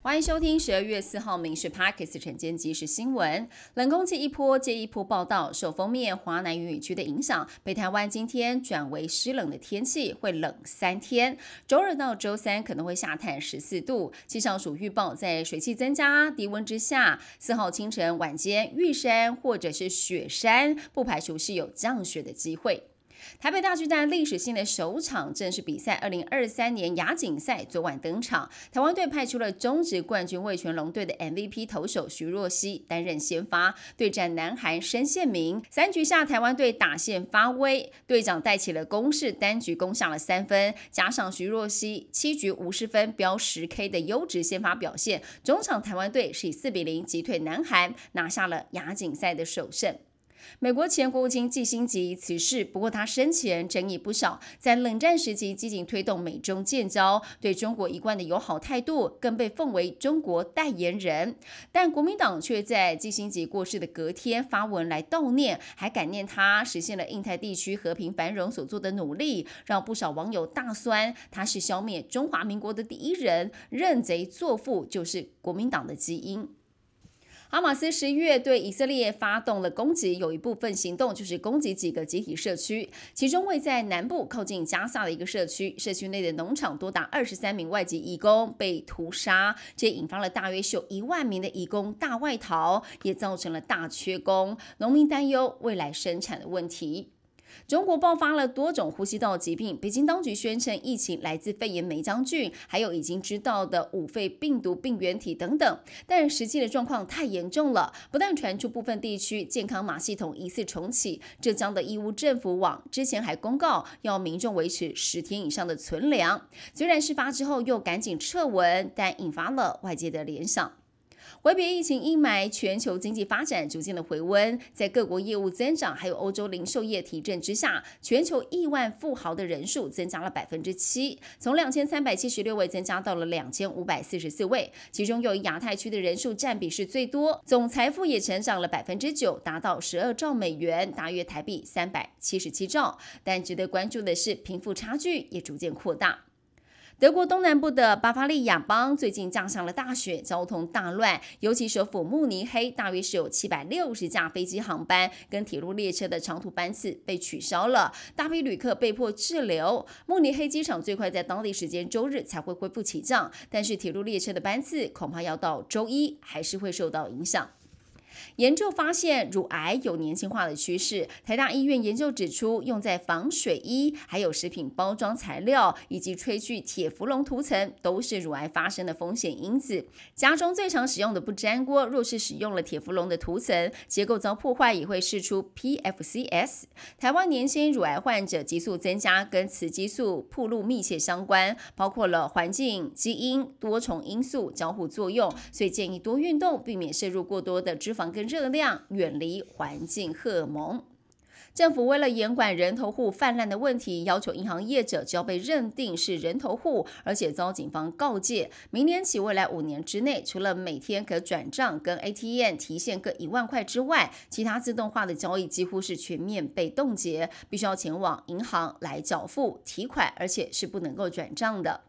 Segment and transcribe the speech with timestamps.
[0.00, 3.48] 欢迎收听十二月四号《民事 Parkes》晨间即时新闻。
[3.74, 11.36] 冷空气一波接一波报道，受封面华南云雨区的影响，北台湾今天转为湿冷的天气，会冷三天。
[11.66, 14.12] 周二到周三可能会下探十四度。
[14.28, 22.84] 气象署预报，在水汽增加、低温之下，四号清晨、晚间，玉山或者是雪山，不排除是有降雪的机会。
[23.40, 28.50] 台北大巨蛋历史性的首场正式比赛，二零二三年亚锦赛昨晚登场。
[28.72, 35.62] 台湾队派出了中职冠军味全龙队的 MVP 投手徐若曦担任先发，对战南韩申宪明。
[35.70, 49.96] 三局下，台湾队打线发威，队长带起了攻势，单局攻下了三分，加上徐若曦七局五十分，标十 K 的优质先发表现，中场台湾队是以四比零击退南韩，拿下了亚锦赛的首胜。
[50.58, 61.36] 美国前国务卿季辛吉辞世，不过他生前争议不少，在冷战时期积极推动美中建交，对中国一贯的友好态度，更被奉为中国代言人。
[61.72, 76.48] 但国民党却在季辛吉过世的隔天发文来悼念，还感念他实现了印太地区和平繁荣所做的努力，让不少网友大酸他是消灭中华民国的第一人，认贼作父就是国民党的基因。
[77.50, 97.12] 哈马斯十一月对以色列发动了攻击，有一部分行动就是攻击几个集体社区，其中位在南部靠近加萨的一个社区，社区内的农场多达二十三名外籍义工被屠杀，这引发了大约有一万名的义工大外逃，也造成了大缺工，农民担忧未来生产的问题。
[97.66, 105.78] 中国爆发了多种呼吸道疾病，北京当局宣称疫情来自肺炎梅将军，还有已经知道的五肺病毒病原体等等。
[106.06, 116.48] 但实际的状况太严重了，不但传出部分地区健康码系统疑似重启，浙江的义乌政府网之前还公告要民众维持十天以上的存粮。
[116.74, 120.72] 虽然事发之后又赶紧撤文，但引发了外界的联想。
[121.40, 142.98] 回别疫情阴霾，全球经济发展逐渐的回温，在各国业务增长，还有欧洲零售业提振之下，全球亿万富豪的人数增加了百分之七，从两千三百七十六位增加到了两千五百四十四位，其中又以亚太区的人数占比是最多，总财富也成长了百分之九，达到十二兆美元，大约台币三百七十七兆。
[143.22, 146.27] 但值得关注的是，贫富差距也逐渐扩大。
[147.00, 159.86] 德国东南部的巴伐利亚邦最近降上了大雪，交通大乱，尤其首府慕尼黑，大约是有七百六十架飞机航班跟铁路列车的长途班次被取消了，大批旅客被迫滞留。
[160.06, 167.48] 慕尼黑机场最快在当地时间周日才会恢复起降，但是铁路列车的班次恐怕要到周一还是会受到影响。
[168.36, 171.08] 研究发现，乳癌有年轻化的趋势。
[171.24, 179.86] 台大医院研究指出，用在防水衣、还有食品包装材料以及炊具铁氟龙涂层，都是乳癌发生的风险因子。
[180.14, 186.64] 家中最常使用的不粘锅，若是使用了铁氟龙的涂层，结构遭破坏，也会释出 PFCs。
[186.98, 200.82] 台湾年轻乳癌患者急速增加，跟雌激素铺路密切相关，包括了环境、基因多重因素交互作用，所以建议多运动，避免摄入过多的脂肪跟热量，远离环境荷尔蒙。
[201.54, 221.80] 政府为了严管人头户泛滥的问题，要求银行业者只要被认定是人头户，而且遭警方告诫，明年起未来五年之内，除了每天可转账跟 ATM 提现各一万块之外，其他自动化的交易几乎是全面被冻结，必须要前往银行来缴付提款，而且是不能够转账的。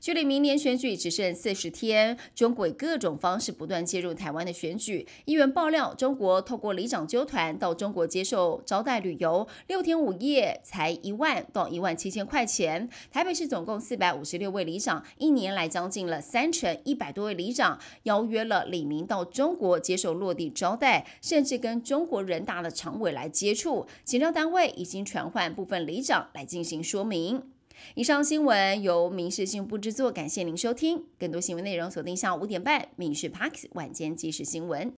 [0.00, 5.06] 距离明年选举只剩四十天，中国以各种方式不断介入台湾的选举。
[5.24, 12.88] 议员爆料，中国透过里长纠团到中国接受招待旅游，六天五夜才一万到一万七千块钱。
[13.10, 23.86] 台北市总共四百五十六位里长，一年来将近了三成一百多位里长邀约了李明到中国接受落地招待，甚至跟中国人大的常委来接触。
[24.04, 27.57] 检调单位已经传唤部分里长来进行说明。
[27.94, 31.04] 以上新闻由民事新闻部制作，感谢您收听。
[31.18, 34.90] 更多新闻内容锁定下午五点半《民事 Park 晚间即时新闻》。